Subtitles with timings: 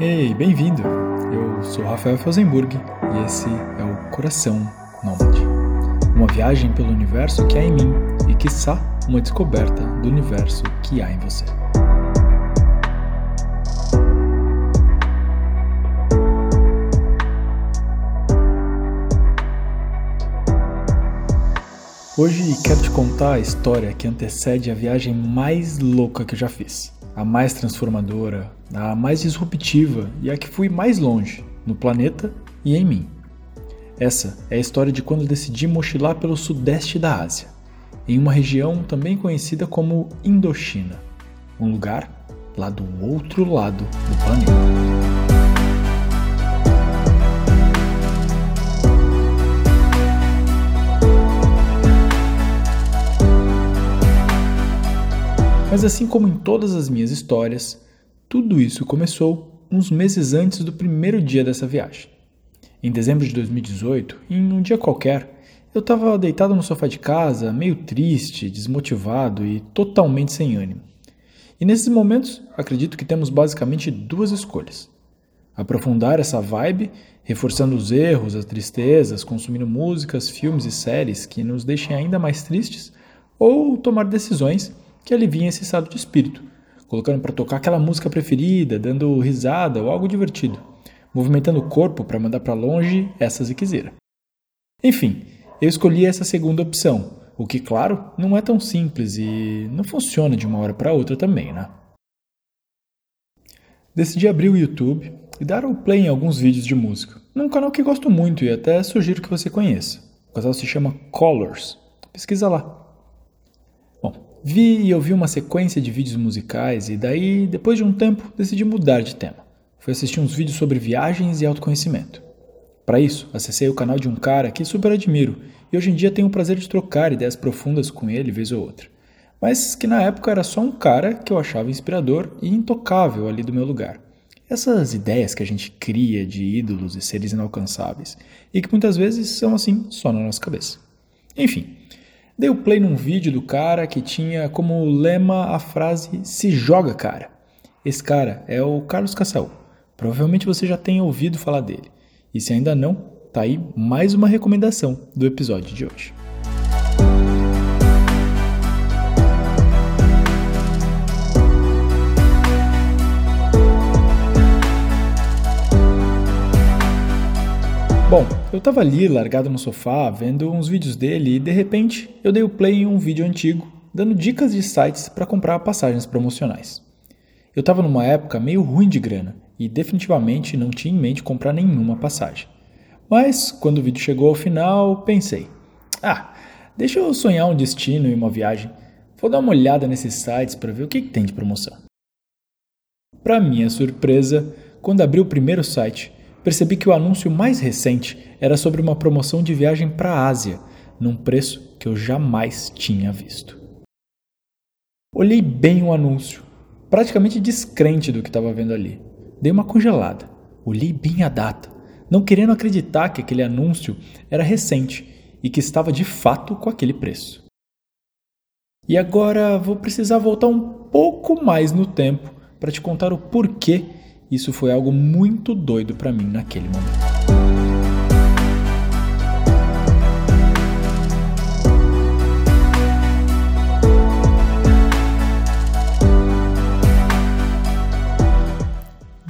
[0.00, 0.80] Ei, bem-vindo!
[1.32, 4.72] Eu sou Rafael Felsenburg e esse é o Coração
[5.02, 5.40] Nômade.
[6.14, 7.92] Uma viagem pelo universo que há em mim
[8.28, 11.44] e, quiçá, uma descoberta do universo que há em você.
[22.16, 26.48] Hoje quero te contar a história que antecede a viagem mais louca que eu já
[26.48, 26.96] fiz.
[27.18, 32.32] A mais transformadora, a mais disruptiva e a que fui mais longe, no planeta
[32.64, 33.08] e em mim.
[33.98, 37.48] Essa é a história de quando decidi mochilar pelo sudeste da Ásia,
[38.06, 41.00] em uma região também conhecida como Indochina,
[41.58, 42.08] um lugar
[42.56, 45.07] lá do outro lado do planeta.
[55.70, 57.78] Mas assim como em todas as minhas histórias,
[58.26, 62.08] tudo isso começou uns meses antes do primeiro dia dessa viagem.
[62.82, 65.38] Em dezembro de 2018, em um dia qualquer,
[65.74, 70.80] eu estava deitado no sofá de casa, meio triste, desmotivado e totalmente sem ânimo.
[71.60, 74.88] E nesses momentos, acredito que temos basicamente duas escolhas:
[75.54, 76.90] aprofundar essa vibe,
[77.22, 82.42] reforçando os erros, as tristezas, consumindo músicas, filmes e séries que nos deixem ainda mais
[82.42, 82.90] tristes,
[83.38, 86.42] ou tomar decisões que aliviem esse estado de espírito,
[86.86, 90.58] colocando para tocar aquela música preferida, dando risada ou algo divertido,
[91.14, 93.92] movimentando o corpo para mandar para longe essa ziquezeira.
[94.82, 95.24] Enfim,
[95.60, 100.36] eu escolhi essa segunda opção, o que, claro, não é tão simples e não funciona
[100.36, 101.68] de uma hora para outra também, né?
[103.94, 107.70] Decidi abrir o YouTube e dar o play em alguns vídeos de música, num canal
[107.70, 110.00] que gosto muito e até sugiro que você conheça.
[110.30, 111.78] O canal se chama Colors.
[112.12, 112.77] Pesquisa lá.
[114.42, 118.64] Vi e ouvi uma sequência de vídeos musicais e daí, depois de um tempo, decidi
[118.64, 119.46] mudar de tema.
[119.80, 122.22] Fui assistir uns vídeos sobre viagens e autoconhecimento.
[122.86, 125.38] Para isso, acessei o canal de um cara que super admiro
[125.72, 128.62] e hoje em dia tenho o prazer de trocar ideias profundas com ele vez ou
[128.62, 128.88] outra.
[129.40, 133.42] Mas que na época era só um cara que eu achava inspirador e intocável ali
[133.42, 134.00] do meu lugar.
[134.48, 138.16] Essas ideias que a gente cria de ídolos e seres inalcançáveis
[138.54, 140.78] e que muitas vezes são assim só na nossa cabeça.
[141.36, 141.76] Enfim,
[142.38, 146.94] Dei o play num vídeo do cara que tinha como lema a frase se joga,
[146.94, 147.30] cara.
[147.84, 149.50] Esse cara é o Carlos Cassel.
[149.96, 151.90] Provavelmente você já tenha ouvido falar dele.
[152.32, 152.94] E se ainda não,
[153.32, 156.14] tá aí mais uma recomendação do episódio de hoje.
[168.10, 172.32] Bom, eu tava ali largado no sofá vendo uns vídeos dele e de repente eu
[172.32, 176.82] dei o play em um vídeo antigo dando dicas de sites para comprar passagens promocionais.
[177.54, 181.52] Eu tava numa época meio ruim de grana e definitivamente não tinha em mente comprar
[181.52, 182.48] nenhuma passagem.
[183.10, 185.46] Mas quando o vídeo chegou ao final, pensei:
[186.02, 186.32] ah,
[186.78, 188.70] deixa eu sonhar um destino e uma viagem.
[189.20, 191.76] Vou dar uma olhada nesses sites para ver o que, que tem de promoção.
[193.22, 196.10] Para minha surpresa, quando abri o primeiro site,
[196.48, 200.58] percebi que o anúncio mais recente era sobre uma promoção de viagem para a Ásia,
[200.98, 203.60] num preço que eu jamais tinha visto.
[205.14, 206.42] Olhei bem o anúncio,
[206.88, 208.98] praticamente descrente do que estava vendo ali.
[209.42, 210.26] Dei uma congelada,
[210.64, 211.70] olhei bem a data,
[212.10, 213.94] não querendo acreditar que aquele anúncio
[214.30, 217.44] era recente e que estava de fato com aquele preço.
[218.88, 223.97] E agora vou precisar voltar um pouco mais no tempo para te contar o porquê
[224.30, 227.38] isso foi algo muito doido para mim naquele momento.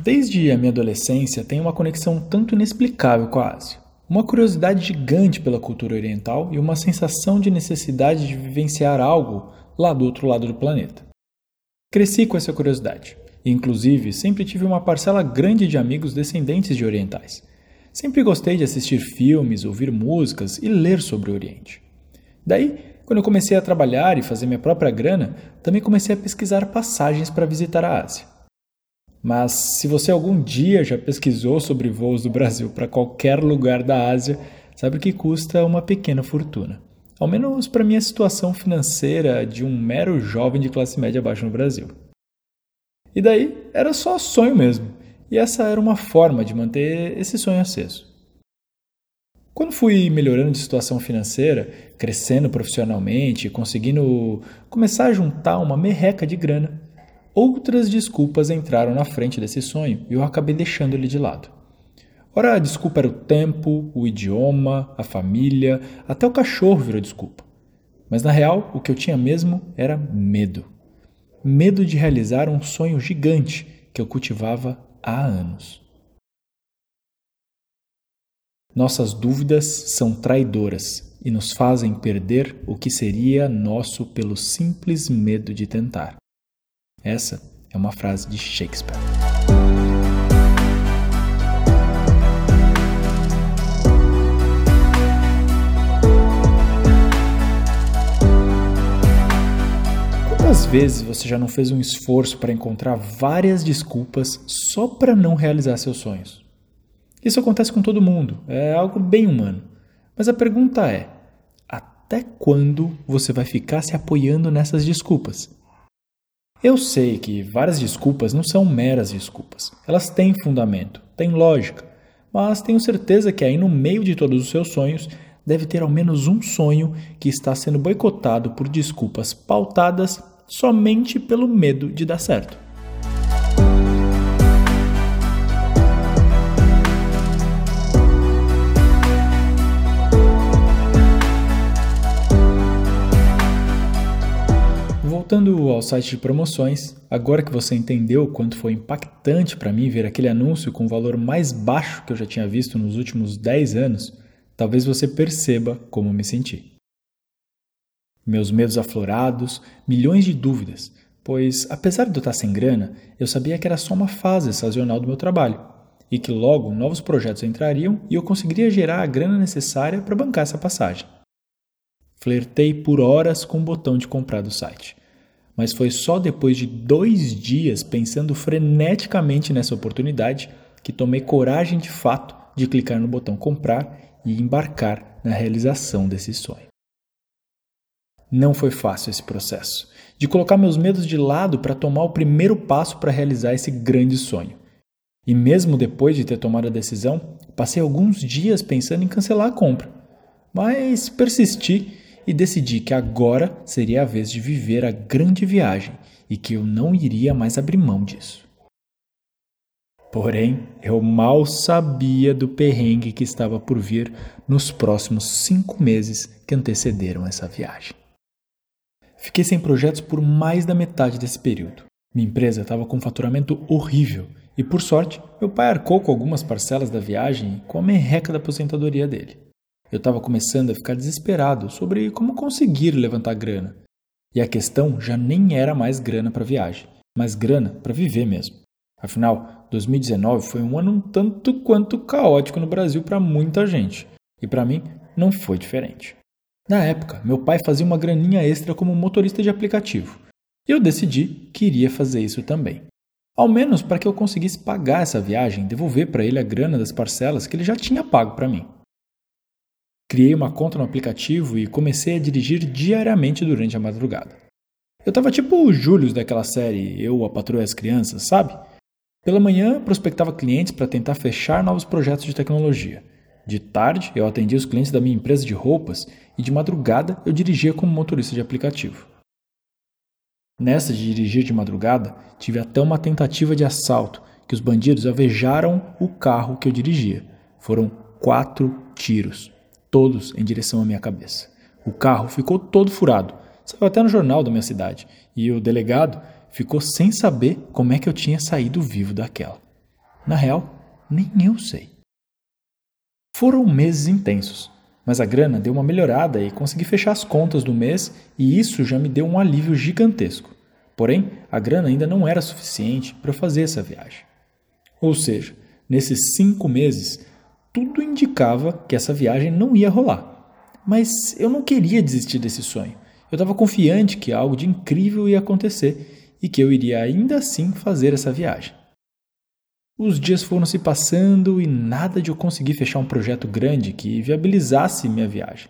[0.03, 3.78] Desde a minha adolescência, tenho uma conexão tanto inexplicável com a Ásia.
[4.08, 9.92] Uma curiosidade gigante pela cultura oriental e uma sensação de necessidade de vivenciar algo lá
[9.92, 11.03] do outro lado do planeta.
[11.92, 13.19] Cresci com essa curiosidade.
[13.50, 17.42] Inclusive, sempre tive uma parcela grande de amigos descendentes de orientais.
[17.92, 21.82] Sempre gostei de assistir filmes, ouvir músicas e ler sobre o Oriente.
[22.46, 26.66] Daí, quando eu comecei a trabalhar e fazer minha própria grana, também comecei a pesquisar
[26.66, 28.26] passagens para visitar a Ásia.
[29.22, 34.10] Mas se você algum dia já pesquisou sobre voos do Brasil para qualquer lugar da
[34.10, 34.38] Ásia,
[34.76, 36.80] sabe que custa uma pequena fortuna.
[37.18, 41.50] Ao menos para minha situação financeira de um mero jovem de classe média baixa no
[41.50, 41.88] Brasil.
[43.19, 44.93] E daí era só sonho mesmo.
[45.29, 48.06] E essa era uma forma de manter esse sonho aceso.
[49.53, 51.69] Quando fui melhorando de situação financeira,
[51.99, 56.81] crescendo profissionalmente, conseguindo começar a juntar uma merreca de grana,
[57.35, 61.50] outras desculpas entraram na frente desse sonho e eu acabei deixando ele de lado.
[62.32, 67.43] Ora, a desculpa era o tempo, o idioma, a família, até o cachorro virou desculpa.
[68.09, 70.77] Mas na real, o que eu tinha mesmo era medo.
[71.44, 73.64] Medo de realizar um sonho gigante
[73.94, 75.81] que eu cultivava há anos.
[78.75, 85.55] Nossas dúvidas são traidoras e nos fazem perder o que seria nosso pelo simples medo
[85.55, 86.17] de tentar.
[87.02, 87.41] Essa
[87.73, 89.38] é uma frase de Shakespeare.
[100.48, 105.34] Quantas vezes você já não fez um esforço para encontrar várias desculpas só para não
[105.34, 106.42] realizar seus sonhos?
[107.22, 109.62] Isso acontece com todo mundo, é algo bem humano.
[110.16, 111.06] Mas a pergunta é:
[111.68, 115.50] até quando você vai ficar se apoiando nessas desculpas?
[116.64, 119.70] Eu sei que várias desculpas não são meras desculpas.
[119.86, 121.84] Elas têm fundamento, têm lógica.
[122.32, 125.10] Mas tenho certeza que aí no meio de todos os seus sonhos
[125.44, 131.46] deve ter ao menos um sonho que está sendo boicotado por desculpas pautadas somente pelo
[131.46, 132.56] medo de dar certo.
[145.04, 149.90] Voltando ao site de promoções, agora que você entendeu o quanto foi impactante para mim
[149.90, 153.36] ver aquele anúncio com o valor mais baixo que eu já tinha visto nos últimos
[153.36, 154.18] 10 anos,
[154.56, 156.77] talvez você perceba como me senti
[158.28, 160.92] meus medos aflorados, milhões de dúvidas,
[161.25, 165.00] pois, apesar de eu estar sem grana, eu sabia que era só uma fase sazonal
[165.00, 165.58] do meu trabalho
[166.10, 170.42] e que logo novos projetos entrariam e eu conseguiria gerar a grana necessária para bancar
[170.42, 171.06] essa passagem.
[172.16, 174.94] Flertei por horas com o botão de comprar do site,
[175.56, 180.50] mas foi só depois de dois dias pensando freneticamente nessa oportunidade
[180.82, 186.34] que tomei coragem de fato de clicar no botão comprar e embarcar na realização desse
[186.34, 186.68] sonho.
[188.30, 189.88] Não foi fácil esse processo,
[190.19, 194.19] de colocar meus medos de lado para tomar o primeiro passo para realizar esse grande
[194.19, 194.56] sonho.
[195.26, 199.52] E mesmo depois de ter tomado a decisão, passei alguns dias pensando em cancelar a
[199.52, 199.90] compra.
[200.52, 205.94] Mas persisti e decidi que agora seria a vez de viver a grande viagem
[206.28, 208.46] e que eu não iria mais abrir mão disso.
[210.12, 214.12] Porém, eu mal sabia do perrengue que estava por vir
[214.46, 217.92] nos próximos cinco meses que antecederam essa viagem.
[219.19, 221.85] Fiquei sem projetos por mais da metade desse período.
[222.15, 226.43] Minha empresa estava com um faturamento horrível e, por sorte, meu pai arcou com algumas
[226.43, 229.37] parcelas da viagem com a merreca da aposentadoria dele.
[229.91, 233.76] Eu estava começando a ficar desesperado sobre como conseguir levantar grana.
[234.35, 236.87] E a questão já nem era mais grana para viagem,
[237.17, 238.56] mas grana para viver mesmo.
[239.00, 244.06] Afinal, 2019 foi um ano um tanto quanto caótico no Brasil para muita gente,
[244.43, 244.82] e para mim
[245.17, 246.18] não foi diferente.
[246.69, 250.20] Na época, meu pai fazia uma graninha extra como motorista de aplicativo.
[250.69, 252.82] E eu decidi que iria fazer isso também.
[253.35, 256.76] Ao menos para que eu conseguisse pagar essa viagem e devolver para ele a grana
[256.76, 258.67] das parcelas que ele já tinha pago para mim.
[260.11, 264.37] Criei uma conta no aplicativo e comecei a dirigir diariamente durante a madrugada.
[265.06, 268.53] Eu tava tipo o Július daquela série Eu, a Patroa e as Crianças, sabe?
[269.25, 273.03] Pela manhã, prospectava clientes para tentar fechar novos projetos de tecnologia.
[273.48, 277.32] De tarde, eu atendia os clientes da minha empresa de roupas e de madrugada eu
[277.32, 279.06] dirigia como motorista de aplicativo.
[280.60, 285.96] Nessa de dirigir de madrugada, tive até uma tentativa de assalto que os bandidos alvejaram
[285.98, 287.24] o carro que eu dirigia.
[287.58, 287.88] Foram
[288.20, 289.50] quatro tiros,
[289.90, 291.48] todos em direção à minha cabeça.
[291.86, 293.32] O carro ficou todo furado,
[293.64, 297.98] saiu até no jornal da minha cidade, e o delegado ficou sem saber como é
[297.98, 299.56] que eu tinha saído vivo daquela.
[300.26, 301.97] Na real, nem eu sei.
[303.38, 304.68] Foram meses intensos,
[305.06, 308.82] mas a grana deu uma melhorada e consegui fechar as contas do mês e isso
[308.82, 310.50] já me deu um alívio gigantesco.
[310.96, 314.22] Porém, a grana ainda não era suficiente para fazer essa viagem.
[315.00, 315.54] Ou seja,
[315.88, 317.24] nesses cinco meses,
[317.72, 320.74] tudo indicava que essa viagem não ia rolar.
[320.84, 322.96] Mas eu não queria desistir desse sonho.
[323.30, 327.70] Eu estava confiante que algo de incrível ia acontecer e que eu iria ainda assim
[327.70, 328.78] fazer essa viagem.
[329.98, 334.22] Os dias foram se passando e nada de eu conseguir fechar um projeto grande que
[334.22, 335.69] viabilizasse minha viagem.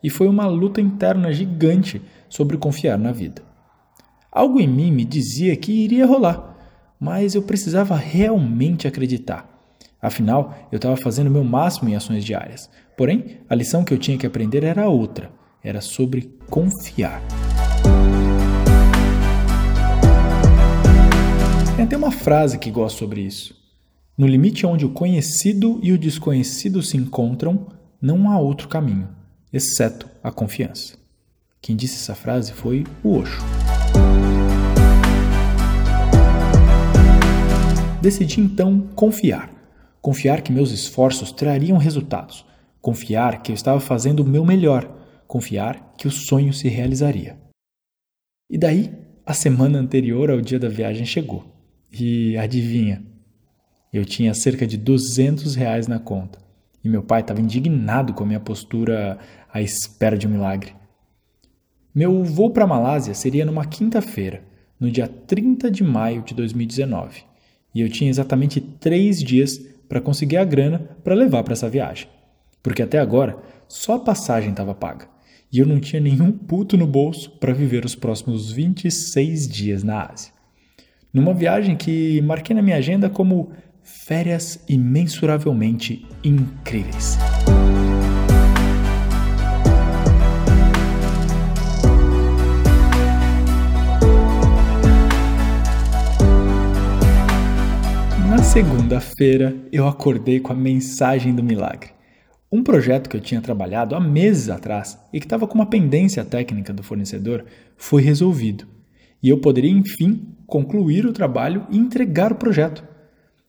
[0.00, 3.42] E foi uma luta interna gigante sobre confiar na vida.
[4.30, 6.56] Algo em mim me dizia que iria rolar,
[7.00, 9.50] mas eu precisava realmente acreditar.
[10.00, 12.70] Afinal, eu estava fazendo o meu máximo em ações diárias.
[12.96, 17.20] Porém, a lição que eu tinha que aprender era outra: era sobre confiar.
[21.86, 23.54] Até uma frase que gosto sobre isso.
[24.18, 27.68] No limite onde o conhecido e o desconhecido se encontram,
[28.02, 29.08] não há outro caminho,
[29.52, 30.98] exceto a confiança.
[31.62, 33.40] Quem disse essa frase foi o Osho.
[38.02, 39.48] Decidi então confiar.
[40.02, 42.44] Confiar que meus esforços trariam resultados.
[42.82, 44.92] Confiar que eu estava fazendo o meu melhor.
[45.28, 47.38] Confiar que o sonho se realizaria.
[48.50, 48.92] E daí,
[49.24, 51.55] a semana anterior ao dia da viagem chegou.
[51.92, 53.02] E adivinha?
[53.92, 56.38] Eu tinha cerca de 200 reais na conta.
[56.84, 59.18] E meu pai estava indignado com a minha postura
[59.52, 60.74] à espera de um milagre.
[61.94, 64.44] Meu voo para a Malásia seria numa quinta-feira,
[64.78, 67.24] no dia 30 de maio de 2019
[67.76, 72.08] e eu tinha exatamente três dias para conseguir a grana para levar para essa viagem.
[72.62, 73.36] Porque até agora
[73.68, 75.06] só a passagem estava paga
[75.52, 80.06] e eu não tinha nenhum puto no bolso para viver os próximos 26 dias na
[80.10, 80.32] Ásia.
[81.16, 83.50] Numa viagem que marquei na minha agenda como
[83.82, 87.16] férias imensuravelmente incríveis.
[98.52, 101.90] segunda-feira, eu acordei com a mensagem do milagre.
[102.50, 106.24] Um projeto que eu tinha trabalhado há meses atrás e que estava com uma pendência
[106.24, 107.44] técnica do fornecedor
[107.76, 108.75] foi resolvido.
[109.26, 112.84] E eu poderia, enfim, concluir o trabalho e entregar o projeto.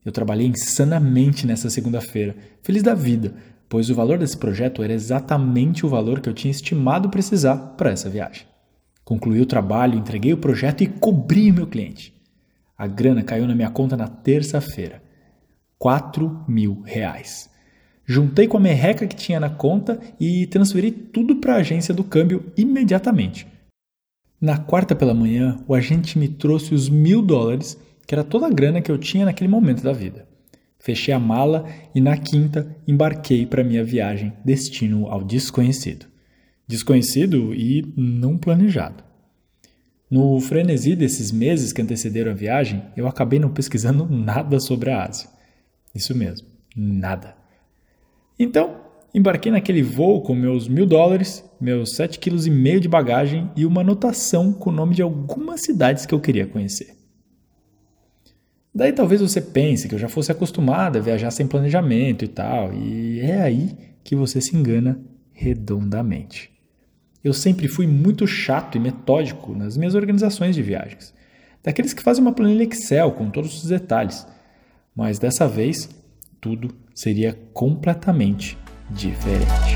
[0.04, 3.36] Eu trabalhei insanamente nessa segunda-feira, feliz da vida,
[3.70, 7.92] pois o valor desse projeto era exatamente o valor que eu tinha estimado precisar para
[7.92, 8.48] essa viagem.
[9.06, 12.12] Concluí o trabalho, entreguei o projeto e cobri o meu cliente.
[12.76, 15.04] A grana caiu na minha conta na terça-feira.
[15.78, 17.52] 4 mil reais.
[18.04, 22.04] Juntei com a merreca que tinha na conta e transferi tudo para a agência do
[22.04, 23.46] câmbio imediatamente.
[24.40, 28.52] Na quarta pela manhã, o agente me trouxe os mil dólares, que era toda a
[28.52, 30.28] grana que eu tinha naquele momento da vida.
[30.80, 36.06] Fechei a mala e na quinta embarquei para minha viagem destino ao desconhecido.
[36.68, 39.04] Desconhecido e não planejado.
[40.10, 45.04] No frenesi desses meses que antecederam a viagem, eu acabei não pesquisando nada sobre a
[45.04, 45.30] Ásia.
[45.96, 47.36] Isso mesmo, nada.
[48.40, 48.87] Então,
[49.18, 53.66] embarquei naquele voo com meus mil dólares, meus sete quilos e meio de bagagem e
[53.66, 56.96] uma anotação com o nome de algumas cidades que eu queria conhecer.
[58.74, 62.72] Daí talvez você pense que eu já fosse acostumado a viajar sem planejamento e tal,
[62.74, 65.02] e é aí que você se engana
[65.34, 66.52] redondamente.
[67.24, 71.12] Eu sempre fui muito chato e metódico nas minhas organizações de viagens.
[71.64, 74.28] Daqueles que fazem uma planilha Excel com todos os detalhes.
[74.96, 75.90] Mas dessa vez,
[76.40, 78.58] tudo seria completamente
[78.90, 79.76] diferente.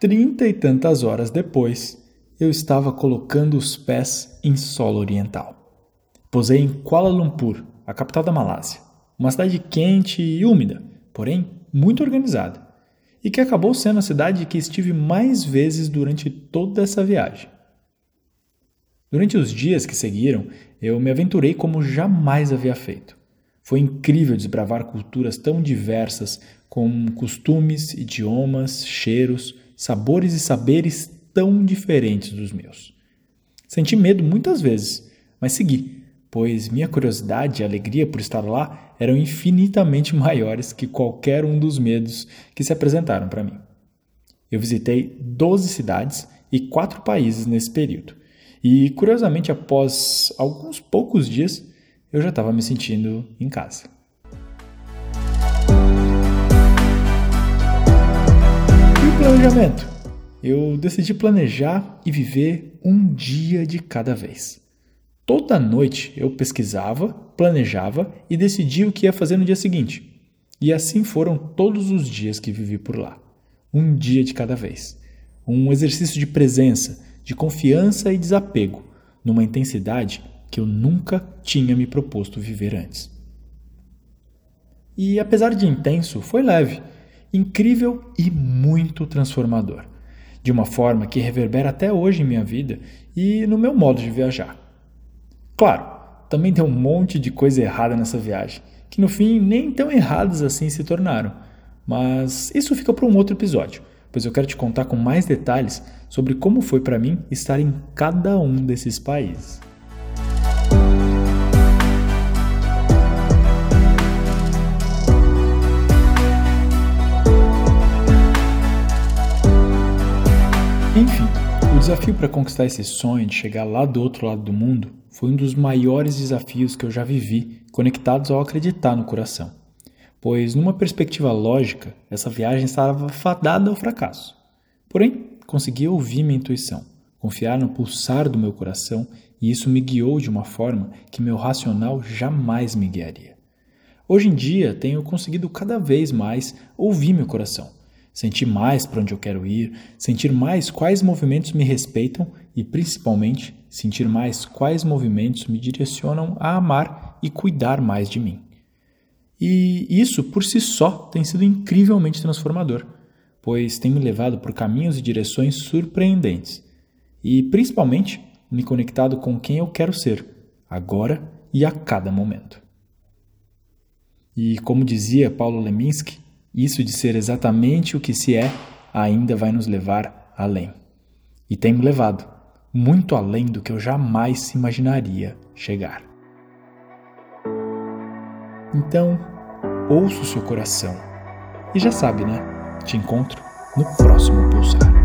[0.00, 1.98] Trinta e tantas horas depois,
[2.38, 5.56] eu estava colocando os pés em solo oriental.
[6.30, 8.80] Posei em Kuala Lumpur, a capital da Malásia,
[9.18, 10.80] uma cidade quente e úmida,
[11.12, 12.67] porém muito organizada,
[13.22, 17.48] e que acabou sendo a cidade que estive mais vezes durante toda essa viagem.
[19.10, 20.46] Durante os dias que seguiram,
[20.80, 23.16] eu me aventurei como jamais havia feito.
[23.62, 32.32] Foi incrível desbravar culturas tão diversas, com costumes, idiomas, cheiros, sabores e saberes tão diferentes
[32.32, 32.94] dos meus.
[33.66, 35.10] Senti medo muitas vezes,
[35.40, 35.97] mas segui,
[36.30, 41.78] pois minha curiosidade e alegria por estar lá eram infinitamente maiores que qualquer um dos
[41.78, 43.58] medos que se apresentaram para mim.
[44.50, 48.14] Eu visitei 12 cidades e quatro países nesse período,
[48.64, 51.64] e curiosamente, após alguns poucos dias,
[52.12, 53.84] eu já estava me sentindo em casa.
[59.04, 59.98] E o planejamento?
[60.42, 64.60] eu decidi planejar e viver um dia de cada vez.
[65.28, 70.18] Toda noite eu pesquisava, planejava e decidia o que ia fazer no dia seguinte.
[70.58, 73.20] E assim foram todos os dias que vivi por lá.
[73.70, 74.98] Um dia de cada vez.
[75.46, 78.82] Um exercício de presença, de confiança e desapego,
[79.22, 83.10] numa intensidade que eu nunca tinha me proposto viver antes.
[84.96, 86.80] E apesar de intenso, foi leve,
[87.34, 89.84] incrível e muito transformador
[90.42, 92.78] de uma forma que reverbera até hoje em minha vida
[93.14, 94.67] e no meu modo de viajar.
[95.58, 95.84] Claro,
[96.30, 100.40] também tem um monte de coisa errada nessa viagem, que no fim nem tão erradas
[100.40, 101.32] assim se tornaram.
[101.84, 105.82] Mas isso fica para um outro episódio, pois eu quero te contar com mais detalhes
[106.08, 109.60] sobre como foi para mim estar em cada um desses países.
[120.96, 121.26] Enfim,
[121.74, 125.32] o desafio para conquistar esse sonho de chegar lá do outro lado do mundo foi
[125.32, 129.50] um dos maiores desafios que eu já vivi, conectados ao acreditar no coração.
[130.20, 134.36] Pois, numa perspectiva lógica, essa viagem estava fadada ao fracasso.
[134.88, 136.84] Porém, consegui ouvir minha intuição,
[137.18, 139.08] confiar no pulsar do meu coração
[139.42, 143.36] e isso me guiou de uma forma que meu racional jamais me guiaria.
[144.06, 147.72] Hoje em dia, tenho conseguido cada vez mais ouvir meu coração,
[148.14, 153.57] sentir mais para onde eu quero ir, sentir mais quais movimentos me respeitam e, principalmente,
[153.68, 158.40] sentir mais quais movimentos me direcionam a amar e cuidar mais de mim.
[159.40, 162.84] E isso, por si só, tem sido incrivelmente transformador,
[163.40, 166.64] pois tem me levado por caminhos e direções surpreendentes
[167.22, 168.20] e, principalmente,
[168.50, 170.24] me conectado com quem eu quero ser,
[170.68, 172.60] agora e a cada momento.
[174.36, 176.18] E como dizia Paulo Leminski,
[176.54, 178.50] isso de ser exatamente o que se é
[178.92, 180.72] ainda vai nos levar além.
[181.48, 182.37] E tem me levado
[182.72, 186.02] muito além do que eu jamais imaginaria chegar.
[188.74, 189.18] Então,
[189.88, 190.94] ouça o seu coração.
[191.74, 192.40] E já sabe, né?
[192.84, 193.42] Te encontro
[193.76, 194.97] no próximo pulsar.